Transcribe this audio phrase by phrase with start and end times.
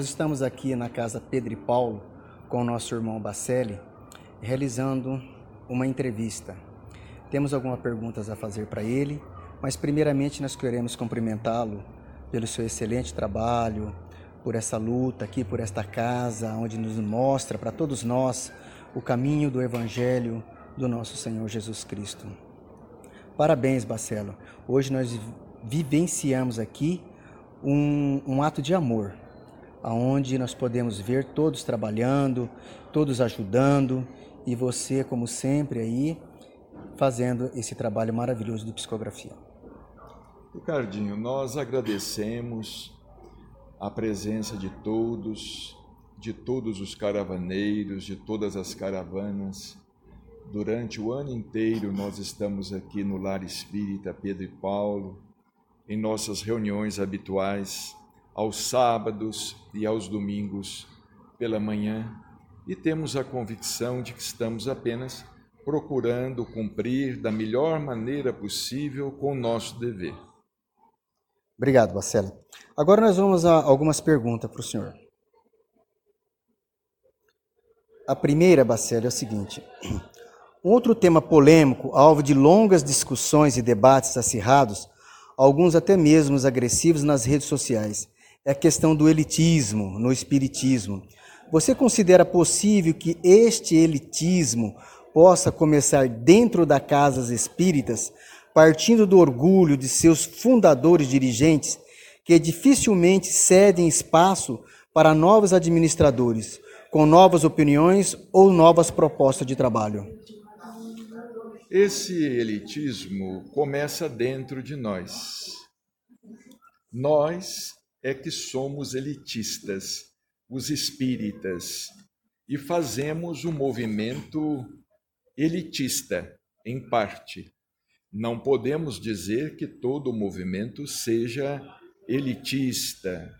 [0.00, 2.02] Nós estamos aqui na casa Pedro e Paulo
[2.48, 3.78] com o nosso irmão Bacelli,
[4.40, 5.22] realizando
[5.68, 6.56] uma entrevista.
[7.30, 9.22] Temos algumas perguntas a fazer para ele,
[9.60, 11.84] mas primeiramente nós queremos cumprimentá-lo
[12.32, 13.94] pelo seu excelente trabalho,
[14.42, 18.50] por essa luta aqui, por esta casa, onde nos mostra para todos nós
[18.94, 20.42] o caminho do Evangelho
[20.78, 22.26] do nosso Senhor Jesus Cristo.
[23.36, 24.34] Parabéns, Bacelo.
[24.66, 25.20] Hoje nós
[25.62, 27.02] vivenciamos aqui
[27.62, 29.12] um, um ato de amor,
[29.82, 32.48] aonde nós podemos ver todos trabalhando,
[32.92, 34.06] todos ajudando
[34.46, 36.18] e você, como sempre, aí
[36.96, 39.32] fazendo esse trabalho maravilhoso de psicografia.
[40.54, 42.92] Ricardinho, nós agradecemos
[43.78, 45.76] a presença de todos,
[46.18, 49.78] de todos os caravaneiros, de todas as caravanas.
[50.52, 55.22] Durante o ano inteiro nós estamos aqui no Lar Espírita Pedro e Paulo,
[55.88, 57.96] em nossas reuniões habituais,
[58.34, 60.86] aos sábados e aos domingos
[61.38, 62.10] pela manhã,
[62.66, 65.24] e temos a convicção de que estamos apenas
[65.64, 70.14] procurando cumprir da melhor maneira possível com o nosso dever.
[71.56, 72.32] Obrigado, Marcelo.
[72.76, 74.94] Agora nós vamos a algumas perguntas para o senhor.
[78.08, 79.62] A primeira, Bacelli, é o seguinte:
[80.64, 84.88] um outro tema polêmico, alvo de longas discussões e debates acirrados,
[85.36, 88.08] alguns até mesmo agressivos nas redes sociais.
[88.44, 91.02] É a questão do elitismo no espiritismo.
[91.52, 94.74] Você considera possível que este elitismo
[95.12, 98.10] possa começar dentro das casas espíritas,
[98.54, 101.78] partindo do orgulho de seus fundadores dirigentes,
[102.24, 104.58] que dificilmente cedem espaço
[104.94, 106.58] para novos administradores,
[106.90, 110.18] com novas opiniões ou novas propostas de trabalho?
[111.70, 115.12] Esse elitismo começa dentro de nós.
[116.92, 120.04] Nós é que somos elitistas,
[120.48, 121.86] os espíritas,
[122.48, 124.66] e fazemos um movimento
[125.36, 127.52] elitista, em parte.
[128.12, 131.62] Não podemos dizer que todo o movimento seja
[132.08, 133.32] elitista.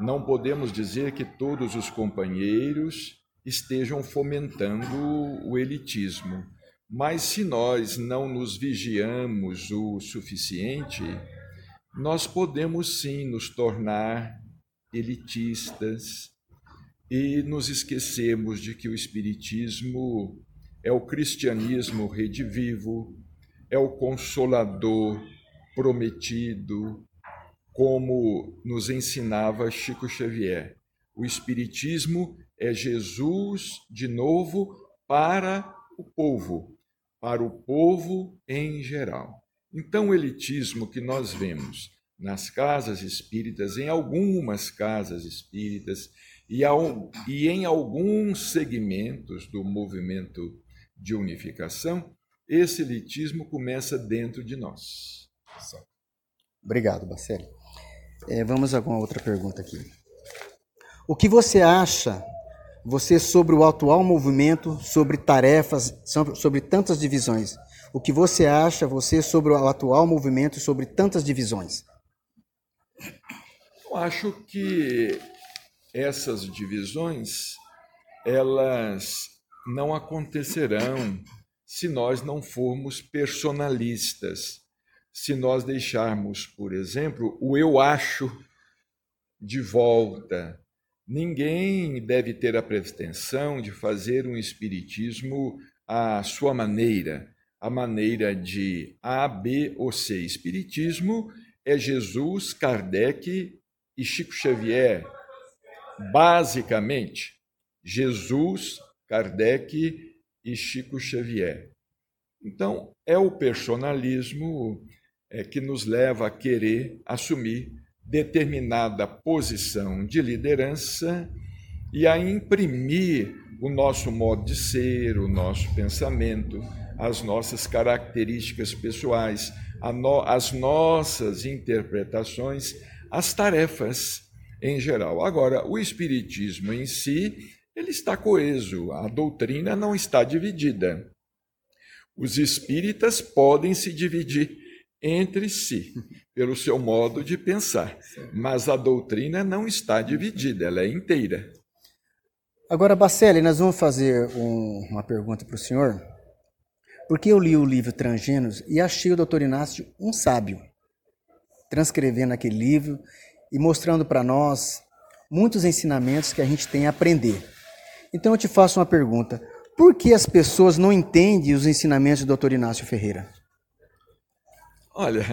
[0.00, 6.44] Não podemos dizer que todos os companheiros estejam fomentando o elitismo
[6.90, 11.02] mas se nós não nos vigiamos o suficiente,
[11.98, 14.40] nós podemos sim nos tornar
[14.94, 16.30] elitistas
[17.10, 20.40] e nos esquecemos de que o Espiritismo
[20.84, 23.18] é o cristianismo redivivo,
[23.68, 25.20] é o consolador
[25.74, 27.04] prometido,
[27.72, 30.76] como nos ensinava Chico Xavier.
[31.16, 34.72] O Espiritismo é Jesus de novo
[35.04, 36.78] para o povo,
[37.20, 39.47] para o povo em geral.
[39.72, 46.10] Então, o elitismo que nós vemos nas casas espíritas, em algumas casas espíritas
[46.48, 46.62] e,
[47.28, 50.40] e em alguns segmentos do movimento
[50.96, 52.14] de unificação,
[52.48, 55.28] esse elitismo começa dentro de nós.
[56.64, 57.46] Obrigado, Bacelli.
[58.28, 59.78] É, vamos a alguma outra pergunta aqui.
[61.06, 62.24] O que você acha
[62.84, 65.94] você sobre o atual movimento, sobre tarefas,
[66.34, 67.54] sobre tantas divisões.
[67.92, 71.84] O que você acha, você, sobre o atual movimento, sobre tantas divisões?
[73.84, 75.18] Eu acho que
[75.94, 77.54] essas divisões,
[78.26, 79.16] elas
[79.66, 81.22] não acontecerão
[81.66, 84.60] se nós não formos personalistas.
[85.12, 88.30] Se nós deixarmos, por exemplo, o eu acho
[89.40, 90.60] de volta,
[91.08, 98.96] Ninguém deve ter a pretensão de fazer um espiritismo à sua maneira, a maneira de
[99.02, 100.20] A, B ou C.
[100.20, 101.32] Espiritismo
[101.64, 103.58] é Jesus, Kardec
[103.96, 105.04] e Chico Xavier.
[106.12, 107.34] Basicamente,
[107.84, 108.78] Jesus,
[109.08, 109.98] Kardec
[110.44, 111.70] e Chico Xavier.
[112.42, 114.80] Então, é o personalismo
[115.30, 117.72] é, que nos leva a querer assumir
[118.04, 121.28] determinada posição de liderança
[121.92, 126.60] e a imprimir o nosso modo de ser, o nosso pensamento,
[126.98, 129.52] as nossas características pessoais,
[129.94, 132.74] no, as nossas interpretações,
[133.10, 134.22] as tarefas
[134.62, 135.24] em geral.
[135.24, 137.36] Agora, o espiritismo em si,
[137.74, 141.10] ele está coeso, a doutrina não está dividida.
[142.16, 144.50] Os espíritas podem se dividir
[145.00, 145.94] entre si,
[146.34, 147.96] pelo seu modo de pensar.
[148.32, 151.52] Mas a doutrina não está dividida, ela é inteira.
[152.68, 156.02] Agora, Bacelli, nós vamos fazer um, uma pergunta para o senhor.
[157.08, 160.60] Porque eu li o livro Transgêneros e achei o doutor Inácio um sábio,
[161.70, 162.98] transcrevendo aquele livro
[163.50, 164.82] e mostrando para nós
[165.30, 167.42] muitos ensinamentos que a gente tem a aprender.
[168.12, 169.40] Então eu te faço uma pergunta:
[169.76, 172.52] por que as pessoas não entendem os ensinamentos do Dr.
[172.52, 173.28] Inácio Ferreira?
[174.94, 175.24] Olha,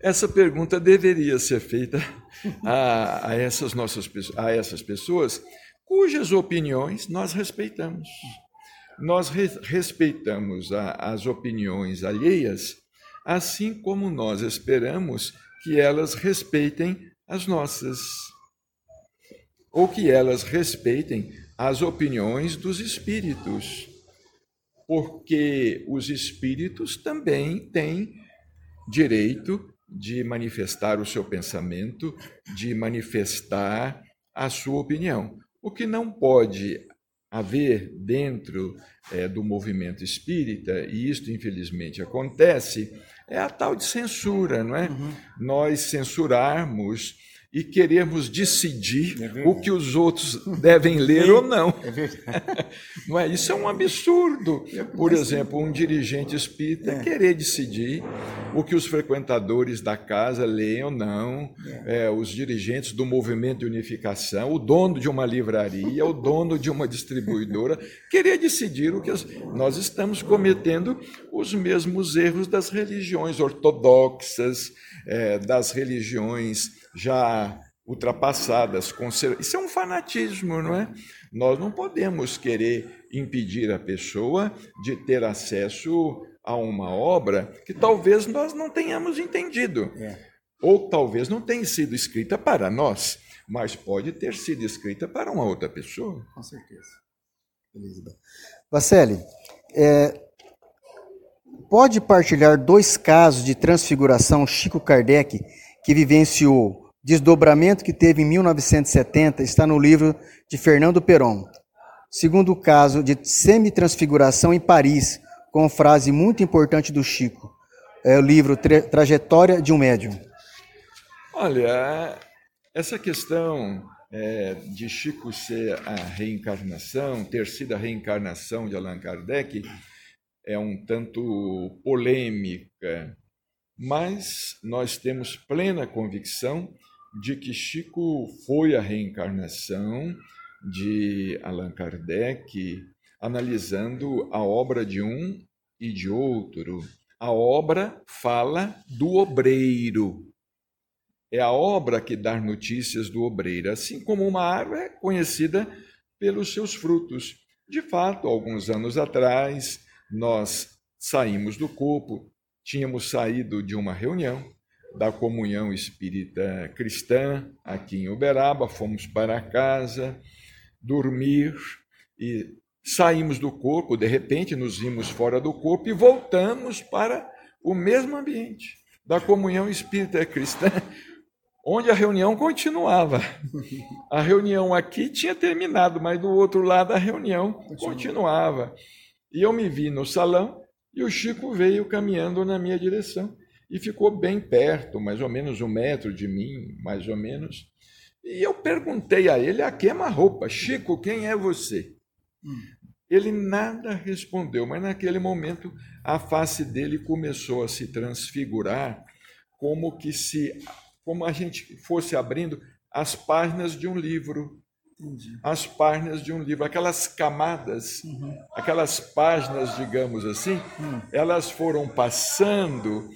[0.00, 1.98] essa pergunta deveria ser feita
[2.64, 5.42] a, a, essas nossas a essas pessoas
[5.84, 8.08] cujas opiniões nós respeitamos.
[8.98, 12.76] Nós re, respeitamos a, as opiniões alheias,
[13.24, 15.32] assim como nós esperamos
[15.62, 17.98] que elas respeitem as nossas,
[19.72, 23.88] ou que elas respeitem as opiniões dos espíritos,
[24.86, 28.12] porque os espíritos também têm
[28.88, 32.14] direito de manifestar o seu pensamento,
[32.54, 34.02] de manifestar
[34.34, 35.38] a sua opinião.
[35.62, 36.86] O que não pode
[37.34, 38.76] haver dentro
[39.10, 42.94] é, do movimento espírita, e isto infelizmente acontece,
[43.28, 44.88] é a tal de censura, não é?
[44.88, 45.12] Uhum.
[45.40, 47.18] Nós censurarmos
[47.54, 51.68] e queremos decidir é o que os outros devem ler ou não.
[51.68, 52.66] É
[53.06, 53.28] não é?
[53.28, 54.64] Isso é um absurdo.
[54.96, 57.02] Por exemplo, um dirigente espírita é.
[57.04, 58.02] querer decidir
[58.52, 61.54] o que os frequentadores da casa leem ou não,
[61.86, 62.06] é.
[62.06, 62.10] é.
[62.10, 66.88] os dirigentes do movimento de unificação, o dono de uma livraria, o dono de uma
[66.88, 67.78] distribuidora,
[68.10, 69.24] querer decidir o que as...
[69.54, 70.98] nós estamos cometendo
[71.32, 74.72] os mesmos erros das religiões ortodoxas,
[75.06, 78.94] é, das religiões já ultrapassadas.
[79.38, 80.92] Isso é um fanatismo, não é?
[81.32, 84.52] Nós não podemos querer impedir a pessoa
[84.82, 89.92] de ter acesso a uma obra que talvez nós não tenhamos entendido.
[89.96, 90.18] É.
[90.62, 93.18] Ou talvez não tenha sido escrita para nós,
[93.48, 96.24] mas pode ter sido escrita para uma outra pessoa.
[96.34, 97.04] Com certeza.
[98.70, 99.18] Vasseli,
[99.74, 100.14] é,
[101.68, 105.40] pode partilhar dois casos de transfiguração Chico Kardec
[105.84, 110.16] que vivenciou desdobramento que teve em 1970 está no livro
[110.50, 111.44] de Fernando Peron.
[112.10, 115.20] Segundo o caso de semi-transfiguração em Paris,
[115.52, 117.52] com frase muito importante do Chico.
[118.04, 120.18] É o livro Trajetória de um Médium.
[121.34, 122.18] Olha,
[122.74, 129.62] essa questão é, de Chico ser a reencarnação, ter sido a reencarnação de Allan Kardec,
[130.46, 133.16] é um tanto polêmica,
[133.76, 136.72] mas nós temos plena convicção
[137.20, 140.16] de que Chico foi a reencarnação
[140.72, 142.84] de Allan Kardec,
[143.20, 145.40] analisando a obra de um
[145.78, 146.80] e de outro.
[147.20, 150.26] A obra fala do obreiro.
[151.32, 155.66] É a obra que dá notícias do obreiro, assim como uma árvore é conhecida
[156.18, 157.36] pelos seus frutos.
[157.68, 162.30] De fato, alguns anos atrás, nós saímos do corpo,
[162.62, 164.53] tínhamos saído de uma reunião
[164.96, 170.20] da Comunhão Espírita Cristã aqui em Uberaba, fomos para casa
[170.80, 171.54] dormir
[172.18, 172.46] e
[172.84, 177.26] saímos do corpo, de repente nos vimos fora do corpo e voltamos para
[177.62, 178.76] o mesmo ambiente
[179.06, 180.70] da Comunhão Espírita Cristã,
[181.66, 183.20] onde a reunião continuava.
[184.10, 188.74] A reunião aqui tinha terminado, mas do outro lado a reunião continuava.
[189.32, 190.60] E eu me vi no salão
[190.94, 193.34] e o Chico veio caminhando na minha direção
[193.74, 197.68] e ficou bem perto, mais ou menos um metro de mim, mais ou menos.
[198.22, 201.92] E eu perguntei a ele a queima-roupa, Chico, quem é você?
[202.44, 202.56] Hum.
[203.10, 205.72] Ele nada respondeu, mas naquele momento
[206.04, 209.04] a face dele começou a se transfigurar,
[209.58, 210.56] como que se,
[211.04, 212.62] como a gente fosse abrindo
[212.92, 214.62] as páginas de um livro.
[215.00, 215.36] Entendi.
[215.42, 218.38] As páginas de um livro, aquelas camadas, uhum.
[218.54, 221.02] aquelas páginas, digamos assim, uhum.
[221.12, 223.10] elas foram passando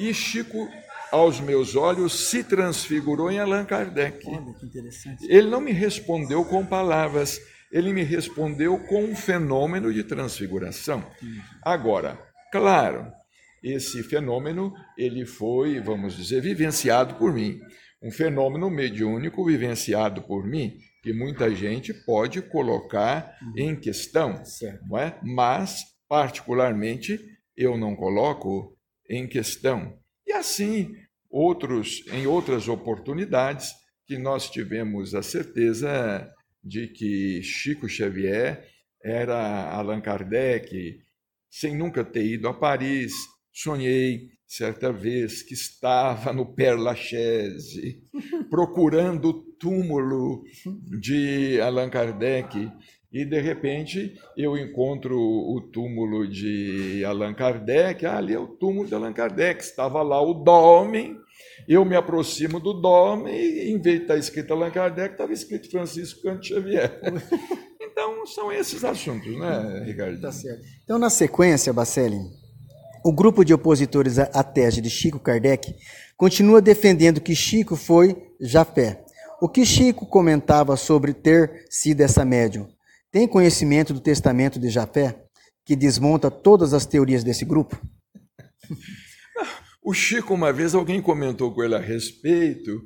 [0.00, 0.66] e Chico,
[1.12, 4.26] aos meus olhos, se transfigurou em Allan Kardec.
[4.26, 5.26] Olha que interessante.
[5.28, 7.38] Ele não me respondeu com palavras,
[7.70, 11.04] ele me respondeu com um fenômeno de transfiguração.
[11.62, 12.18] Agora,
[12.50, 13.12] claro,
[13.62, 17.60] esse fenômeno ele foi, vamos dizer, vivenciado por mim.
[18.02, 23.52] Um fenômeno mediúnico vivenciado por mim, que muita gente pode colocar uhum.
[23.54, 24.82] em questão, certo.
[24.88, 25.18] não é?
[25.22, 27.20] Mas particularmente
[27.54, 28.74] eu não coloco
[29.10, 29.98] em questão.
[30.24, 30.94] E assim,
[31.28, 33.72] outros em outras oportunidades
[34.06, 38.64] que nós tivemos a certeza de que Chico Xavier
[39.02, 41.00] era Allan Kardec,
[41.50, 43.12] sem nunca ter ido a Paris,
[43.52, 48.02] sonhei certa vez que estava no Père Lachaise,
[48.50, 50.42] procurando o túmulo
[51.00, 52.70] de Allan Kardec
[53.12, 58.86] E de repente eu encontro o túmulo de Allan Kardec, ah, ali é o túmulo
[58.86, 61.16] de Allan Kardec, estava lá o Dolmen,
[61.68, 65.70] eu me aproximo do Dolmen e em vez de estar escrito Allan Kardec, estava escrito
[65.70, 67.00] Francisco Canto Xavier.
[67.92, 70.20] Então são esses assuntos, né, Ricardo?
[70.20, 70.62] Tá certo.
[70.84, 72.18] Então na sequência, Bacelli,
[73.04, 75.74] o grupo de opositores à tese de Chico Kardec
[76.16, 79.04] continua defendendo que Chico foi Jafé.
[79.40, 82.68] O que Chico comentava sobre ter sido essa médium?
[83.12, 85.24] Tem conhecimento do testamento de Jafé,
[85.64, 87.80] que desmonta todas as teorias desse grupo?
[89.82, 92.82] O Chico, uma vez, alguém comentou com ele a respeito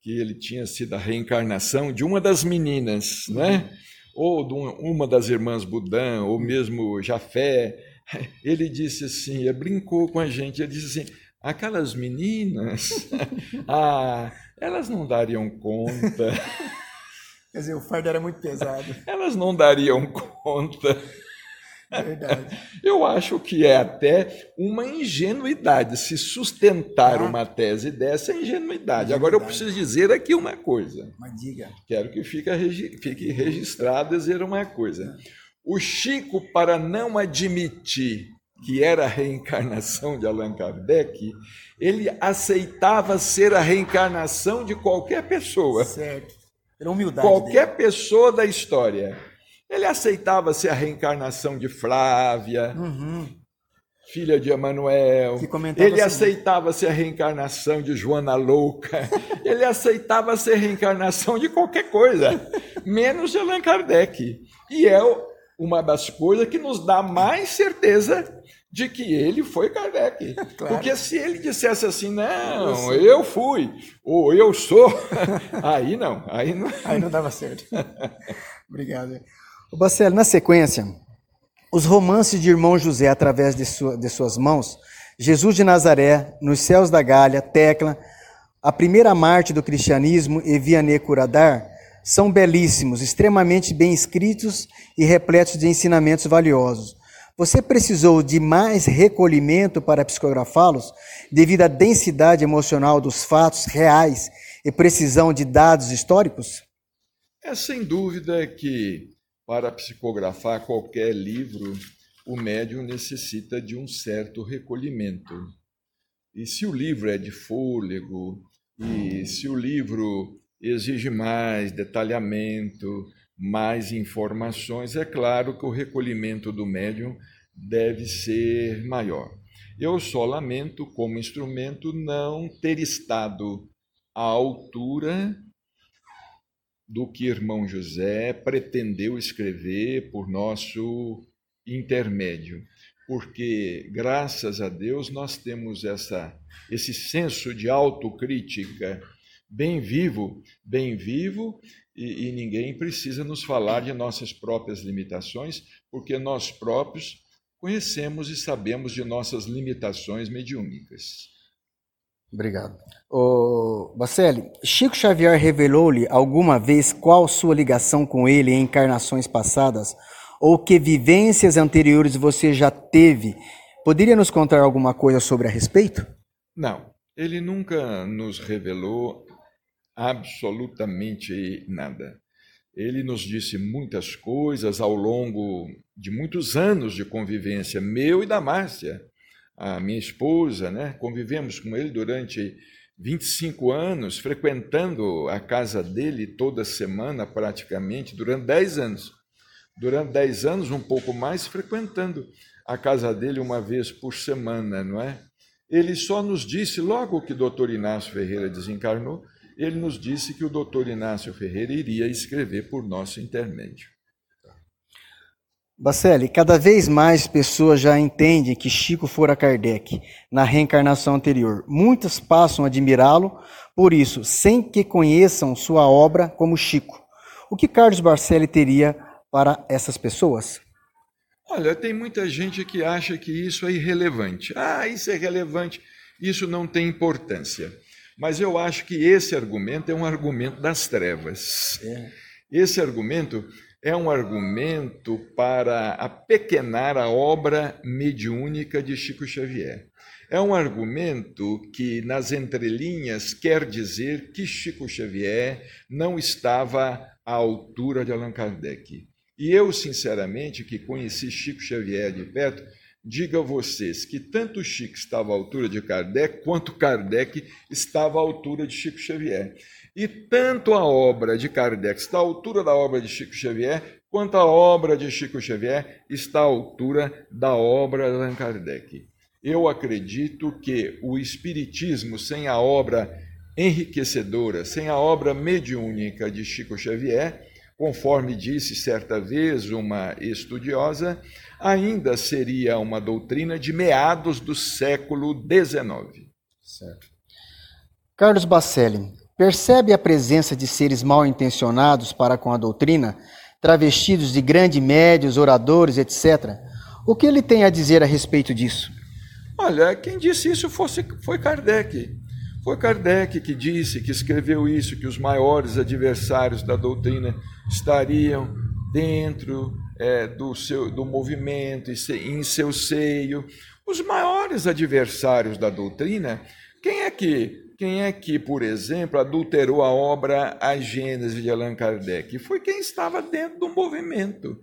[0.00, 3.68] que ele tinha sido a reencarnação de uma das meninas, né?
[4.16, 7.76] ou de uma das irmãs Budan, ou mesmo Jafé.
[8.42, 13.10] Ele disse assim, ele brincou com a gente, ele disse assim, aquelas meninas,
[13.68, 16.32] ah, elas não dariam conta.
[17.56, 18.84] Quer dizer, o fardo era muito pesado.
[19.08, 20.94] Elas não dariam conta.
[21.90, 22.54] Verdade.
[22.84, 27.24] Eu acho que é até uma ingenuidade se sustentar ah.
[27.24, 29.14] uma tese dessa é ingenuidade.
[29.14, 31.10] Agora eu preciso dizer aqui uma coisa.
[31.18, 31.70] Mas diga.
[31.88, 32.50] Quero que fique,
[32.98, 35.16] fique registrado dizer uma coisa.
[35.64, 38.26] O Chico, para não admitir
[38.66, 41.32] que era a reencarnação de Allan Kardec,
[41.80, 45.86] ele aceitava ser a reencarnação de qualquer pessoa.
[45.86, 46.35] Certo.
[46.80, 47.26] Humildade.
[47.26, 47.76] Qualquer dele.
[47.76, 49.16] pessoa da história.
[49.68, 53.28] Ele aceitava ser a reencarnação de Flávia, uhum.
[54.12, 55.38] filha de Emanuel.
[55.76, 59.08] Ele assim, aceitava ser a reencarnação de Joana Louca.
[59.44, 62.40] ele aceitava ser a reencarnação de qualquer coisa,
[62.84, 64.40] menos de Allan Kardec.
[64.70, 65.00] E é
[65.58, 70.34] uma das coisas que nos dá mais certeza de que ele foi Kardec.
[70.56, 70.74] Claro.
[70.74, 73.70] Porque se ele dissesse assim, não, eu fui,
[74.04, 74.88] ou eu sou,
[75.62, 76.70] aí não, aí não.
[76.84, 77.64] Aí não dava certo.
[78.68, 79.20] Obrigado.
[79.72, 80.84] O Bacelli, na sequência,
[81.72, 84.78] os romances de irmão José através de, sua, de suas mãos,
[85.18, 87.98] Jesus de Nazaré, Nos Céus da Galha, Tecla,
[88.62, 91.68] A Primeira Marte do Cristianismo e Vianney Curadar,
[92.06, 96.96] são belíssimos, extremamente bem escritos e repletos de ensinamentos valiosos.
[97.36, 100.92] Você precisou de mais recolhimento para psicografá-los
[101.32, 104.30] devido à densidade emocional dos fatos reais
[104.64, 106.62] e precisão de dados históricos?
[107.42, 109.10] É sem dúvida que
[109.44, 111.76] para psicografar qualquer livro,
[112.24, 115.34] o médium necessita de um certo recolhimento.
[116.32, 118.40] E se o livro é de fôlego,
[118.78, 123.06] e se o livro exige mais detalhamento,
[123.38, 127.16] mais informações, é claro que o recolhimento do médium
[127.54, 129.30] deve ser maior.
[129.78, 133.68] Eu só lamento, como instrumento, não ter estado
[134.14, 135.36] à altura
[136.88, 141.26] do que irmão José pretendeu escrever por nosso
[141.66, 142.62] intermédio,
[143.06, 146.38] porque graças a Deus nós temos essa
[146.70, 149.02] esse senso de autocrítica
[149.48, 151.60] bem vivo, bem vivo
[151.94, 157.22] e, e ninguém precisa nos falar de nossas próprias limitações, porque nós próprios
[157.58, 161.34] conhecemos e sabemos de nossas limitações mediúnicas.
[162.32, 162.76] Obrigado.
[163.10, 169.96] O Bacelli, Chico Xavier revelou-lhe alguma vez qual sua ligação com ele em encarnações passadas
[170.40, 173.36] ou que vivências anteriores você já teve?
[173.84, 176.06] Poderia nos contar alguma coisa sobre a respeito?
[176.54, 179.25] Não, ele nunca nos revelou
[179.96, 182.20] absolutamente nada.
[182.74, 188.38] Ele nos disse muitas coisas ao longo de muitos anos de convivência, meu e da
[188.38, 189.00] Márcia,
[189.56, 190.94] a minha esposa, né?
[191.00, 192.54] Convivemos com ele durante
[192.98, 199.12] 25 anos, frequentando a casa dele toda semana, praticamente, durante 10 anos.
[199.78, 202.26] Durante 10 anos, um pouco mais, frequentando
[202.66, 205.18] a casa dele uma vez por semana, não é?
[205.70, 209.24] Ele só nos disse, logo que o doutor Inácio Ferreira desencarnou,
[209.56, 213.88] ele nos disse que o doutor Inácio Ferreira iria escrever por nosso intermédio.
[215.78, 220.00] Bacelli, cada vez mais pessoas já entendem que Chico fora Kardec
[220.32, 221.64] na reencarnação anterior.
[221.68, 223.38] Muitas passam a admirá-lo
[223.74, 227.04] por isso, sem que conheçam sua obra como Chico.
[227.50, 228.96] O que Carlos Barcelli teria
[229.30, 230.60] para essas pessoas?
[231.48, 234.54] Olha, tem muita gente que acha que isso é irrelevante.
[234.56, 235.82] Ah, isso é relevante,
[236.20, 237.70] isso não tem importância.
[238.16, 241.78] Mas eu acho que esse argumento é um argumento das trevas.
[241.82, 242.10] É.
[242.50, 243.46] Esse argumento
[243.82, 249.88] é um argumento para apequenar a obra mediúnica de Chico Xavier.
[250.30, 258.04] É um argumento que, nas entrelinhas, quer dizer que Chico Xavier não estava à altura
[258.04, 259.06] de Allan Kardec.
[259.38, 262.64] E eu, sinceramente, que conheci Chico Xavier de perto,
[263.06, 268.20] digo a vocês que tanto Chico estava à altura de Kardec, quanto Kardec estava à
[268.20, 269.54] altura de Chico Xavier.
[269.94, 274.36] E tanto a obra de Kardec está à altura da obra de Chico Xavier, quanto
[274.36, 279.06] a obra de Chico Xavier está à altura da obra de Allan Kardec.
[279.40, 283.22] Eu acredito que o Espiritismo, sem a obra
[283.56, 287.45] enriquecedora, sem a obra mediúnica de Chico Xavier,
[287.76, 291.20] conforme disse certa vez uma estudiosa,
[291.60, 296.26] ainda seria uma doutrina de meados do século XIX.
[296.62, 297.06] Certo.
[298.16, 303.16] Carlos Bacelli, percebe a presença de seres mal intencionados para com a doutrina,
[303.60, 306.56] travestidos de grandes médios, oradores, etc.
[307.06, 308.90] O que ele tem a dizer a respeito disso?
[309.58, 312.16] Olha, quem disse isso fosse, foi Kardec.
[312.66, 317.32] Foi Kardec que disse, que escreveu isso, que os maiores adversários da doutrina
[317.70, 318.52] estariam
[318.92, 323.44] dentro é, do, seu, do movimento, em seu seio.
[323.86, 326.42] Os maiores adversários da doutrina,
[326.82, 331.76] quem é que, quem é que, por exemplo, adulterou a obra A Gênese de Allan
[331.76, 332.36] Kardec?
[332.40, 334.58] Foi quem estava dentro do movimento.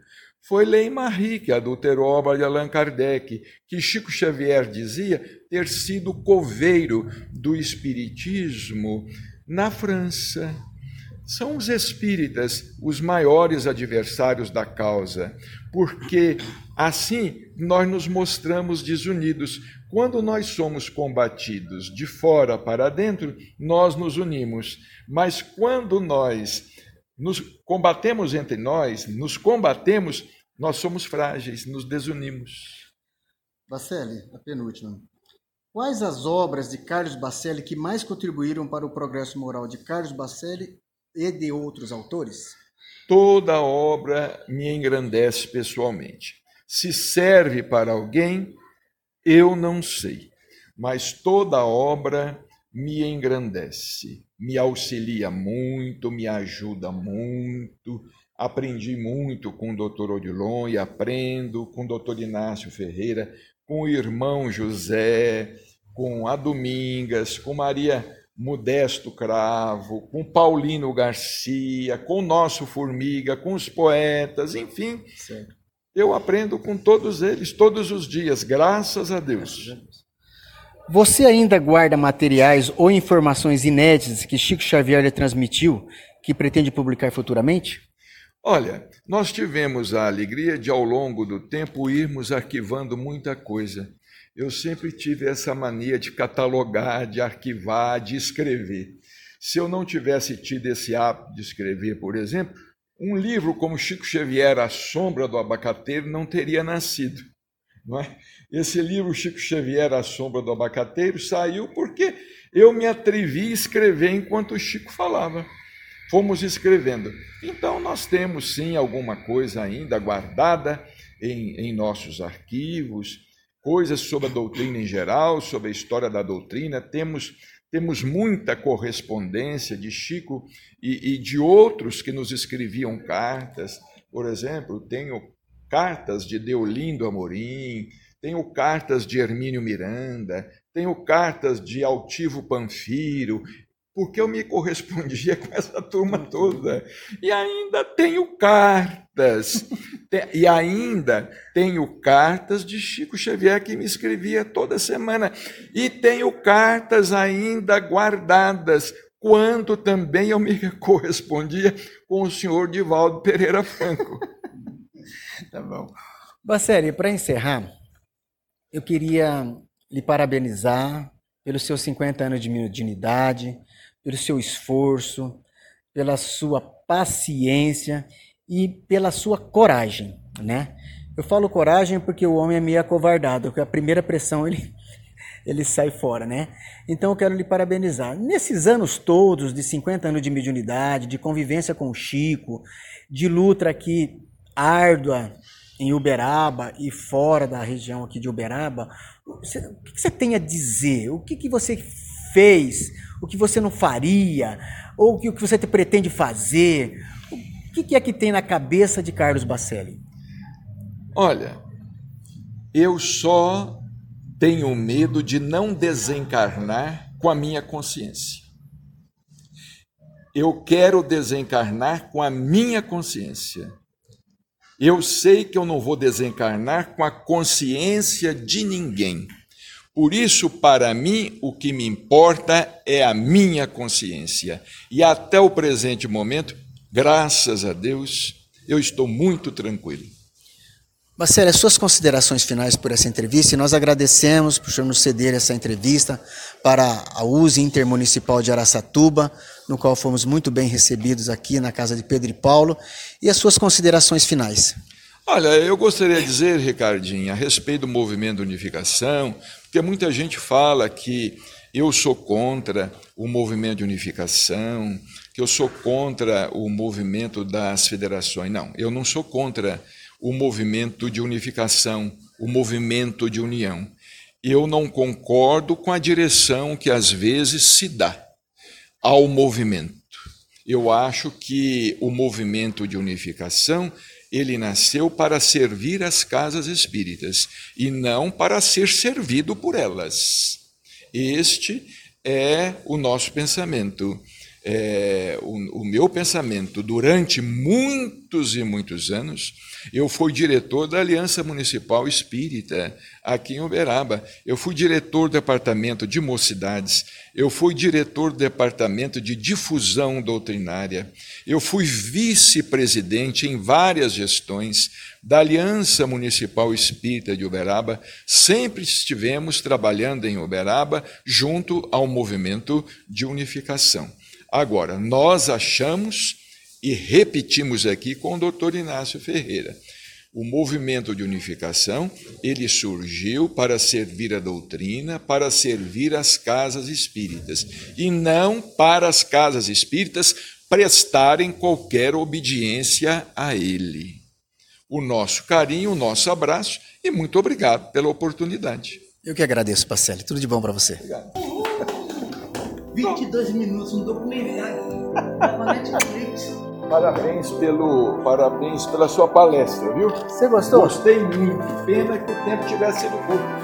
[0.46, 5.70] Foi Lei Marie que adulterou a obra de Allan Kardec, que Chico Xavier dizia ter
[5.70, 9.08] sido coveiro do Espiritismo
[9.48, 10.54] na França.
[11.26, 15.34] São os espíritas os maiores adversários da causa,
[15.72, 16.36] porque
[16.76, 19.62] assim nós nos mostramos desunidos.
[19.90, 24.78] Quando nós somos combatidos de fora para dentro, nós nos unimos.
[25.08, 26.66] Mas quando nós
[27.18, 30.28] nos combatemos entre nós, nos combatemos,
[30.58, 32.94] nós somos frágeis, nos desunimos.
[33.68, 35.00] Bacelli, a penúltima.
[35.72, 40.12] Quais as obras de Carlos Bacelli que mais contribuíram para o progresso moral de Carlos
[40.12, 40.80] Bacelli
[41.16, 42.54] e de outros autores?
[43.08, 46.36] Toda obra me engrandece pessoalmente.
[46.68, 48.56] Se serve para alguém,
[49.26, 50.30] eu não sei,
[50.78, 58.02] mas toda obra me engrandece, me auxilia muito, me ajuda muito.
[58.36, 63.32] Aprendi muito com o doutor Odilon e aprendo com o doutor Inácio Ferreira,
[63.66, 65.56] com o irmão José,
[65.94, 68.04] com a Domingas, com Maria
[68.36, 75.04] Modesto Cravo, com Paulino Garcia, com o nosso Formiga, com os poetas, enfim.
[75.16, 75.56] Certo.
[75.96, 79.70] Eu aprendo com todos eles todos os dias, graças a Deus.
[80.90, 85.88] Você ainda guarda materiais ou informações inéditas que Chico Xavier lhe transmitiu,
[86.24, 87.82] que pretende publicar futuramente?
[88.44, 93.88] Olha, nós tivemos a alegria de, ao longo do tempo, irmos arquivando muita coisa
[94.36, 98.98] eu sempre tive essa mania de catalogar, de arquivar, de escrever.
[99.40, 102.56] Se eu não tivesse tido esse hábito de escrever, por exemplo,
[103.00, 107.22] um livro como Chico Xavier, A Sombra do Abacateiro, não teria nascido.
[107.86, 108.18] Não é?
[108.54, 112.14] Esse livro, Chico Xavier, A Sombra do Abacateiro, saiu porque
[112.54, 115.44] eu me atrevi a escrever enquanto o Chico falava.
[116.12, 117.12] Fomos escrevendo.
[117.42, 120.88] Então, nós temos sim alguma coisa ainda guardada
[121.20, 123.22] em, em nossos arquivos,
[123.60, 126.80] coisas sobre a doutrina em geral, sobre a história da doutrina.
[126.80, 127.34] Temos,
[127.72, 130.46] temos muita correspondência de Chico
[130.80, 133.80] e, e de outros que nos escreviam cartas.
[134.12, 135.20] Por exemplo, tenho
[135.68, 137.90] cartas de Deolindo Amorim,
[138.24, 143.44] tenho cartas de Hermínio Miranda, tenho cartas de Altivo Panfiro,
[143.94, 146.86] porque eu me correspondia com essa turma toda.
[147.22, 149.66] E ainda tenho cartas,
[150.34, 155.34] e ainda tenho cartas de Chico Xavier que me escrevia toda semana.
[155.76, 161.76] E tenho cartas ainda guardadas, quanto também eu me correspondia
[162.08, 164.18] com o senhor Divaldo Pereira Franco.
[165.52, 165.94] tá bom.
[166.42, 167.83] Bacelli, para encerrar,
[168.74, 169.56] eu queria
[169.90, 171.12] lhe parabenizar
[171.46, 173.56] pelos seus 50 anos de mediunidade,
[174.04, 175.40] pelo seu esforço,
[175.94, 178.08] pela sua paciência
[178.50, 180.76] e pela sua coragem, né?
[181.16, 184.74] Eu falo coragem porque o homem é meio acovardado, porque a primeira pressão ele
[185.46, 186.48] ele sai fora, né?
[186.90, 188.18] Então eu quero lhe parabenizar.
[188.18, 192.64] Nesses anos todos, de 50 anos de mediunidade, de convivência com o Chico,
[193.08, 194.20] de luta aqui
[194.56, 195.34] árdua
[195.84, 198.90] em Uberaba e fora da região aqui de Uberaba,
[199.26, 201.10] o que você tem a dizer?
[201.10, 201.78] O que, que você
[202.34, 202.92] fez?
[203.24, 204.60] o que você não faria,
[204.98, 207.02] ou o que você pretende fazer.
[207.32, 210.02] O que é que tem na cabeça de Carlos Bacelli?
[211.16, 211.58] Olha,
[212.74, 213.80] eu só
[214.38, 218.44] tenho medo de não desencarnar com a minha consciência.
[220.36, 223.72] Eu quero desencarnar com a minha consciência.
[224.80, 229.28] Eu sei que eu não vou desencarnar com a consciência de ninguém.
[229.94, 234.62] Por isso, para mim, o que me importa é a minha consciência.
[234.90, 236.56] E até o presente momento,
[236.92, 238.34] graças a Deus,
[238.68, 240.04] eu estou muito tranquilo.
[241.16, 246.20] Marcelo, suas considerações finais por essa entrevista e nós agradecemos por nos ceder essa entrevista
[246.64, 249.32] para a USE Intermunicipal de Araçatuba,
[249.68, 252.78] no qual fomos muito bem recebidos aqui na casa de Pedro e Paulo,
[253.22, 254.76] e as suas considerações finais.
[255.26, 260.38] Olha, eu gostaria de dizer, Ricardinho, a respeito do movimento de unificação, porque muita gente
[260.38, 261.38] fala que
[261.74, 265.00] eu sou contra o movimento de unificação,
[265.34, 268.52] que eu sou contra o movimento das federações.
[268.52, 269.82] Não, eu não sou contra
[270.22, 273.88] o movimento de unificação, o movimento de união.
[274.44, 278.23] Eu não concordo com a direção que às vezes se dá
[279.04, 279.94] ao movimento.
[280.66, 283.92] Eu acho que o movimento de unificação
[284.32, 290.58] ele nasceu para servir as casas espíritas e não para ser servido por elas.
[291.14, 291.86] Este
[292.24, 294.20] é o nosso pensamento
[294.66, 299.54] é, o, o, meu pensamento durante muitos e muitos anos.
[299.92, 304.24] Eu fui diretor da Aliança Municipal Espírita aqui em Uberaba.
[304.46, 307.06] Eu fui diretor do departamento de mocidades.
[307.36, 311.12] Eu fui diretor do departamento de difusão doutrinária.
[311.46, 318.02] Eu fui vice-presidente em várias gestões da Aliança Municipal Espírita de Uberaba.
[318.26, 324.10] Sempre estivemos trabalhando em Uberaba junto ao movimento de unificação.
[324.54, 326.36] Agora, nós achamos
[326.84, 329.76] e repetimos aqui com o doutor Inácio Ferreira.
[330.32, 332.10] O movimento de unificação,
[332.44, 337.66] ele surgiu para servir a doutrina, para servir as casas espíritas,
[337.98, 340.36] e não para as casas espíritas
[340.70, 344.22] prestarem qualquer obediência a ele.
[344.88, 349.02] O nosso carinho, o nosso abraço e muito obrigado pela oportunidade.
[349.26, 350.24] Eu que agradeço, Pacelli.
[350.24, 350.94] Tudo de bom para você.
[350.94, 352.03] Obrigado.
[352.94, 355.14] 22 minutos, um documentário
[355.66, 356.58] Netflix.
[356.90, 360.10] Parabéns, pelo, parabéns pela sua palestra, viu?
[360.10, 360.82] Você gostou?
[360.82, 361.86] Gostei muito.
[361.86, 363.63] Pena que o tempo tivesse sido curto.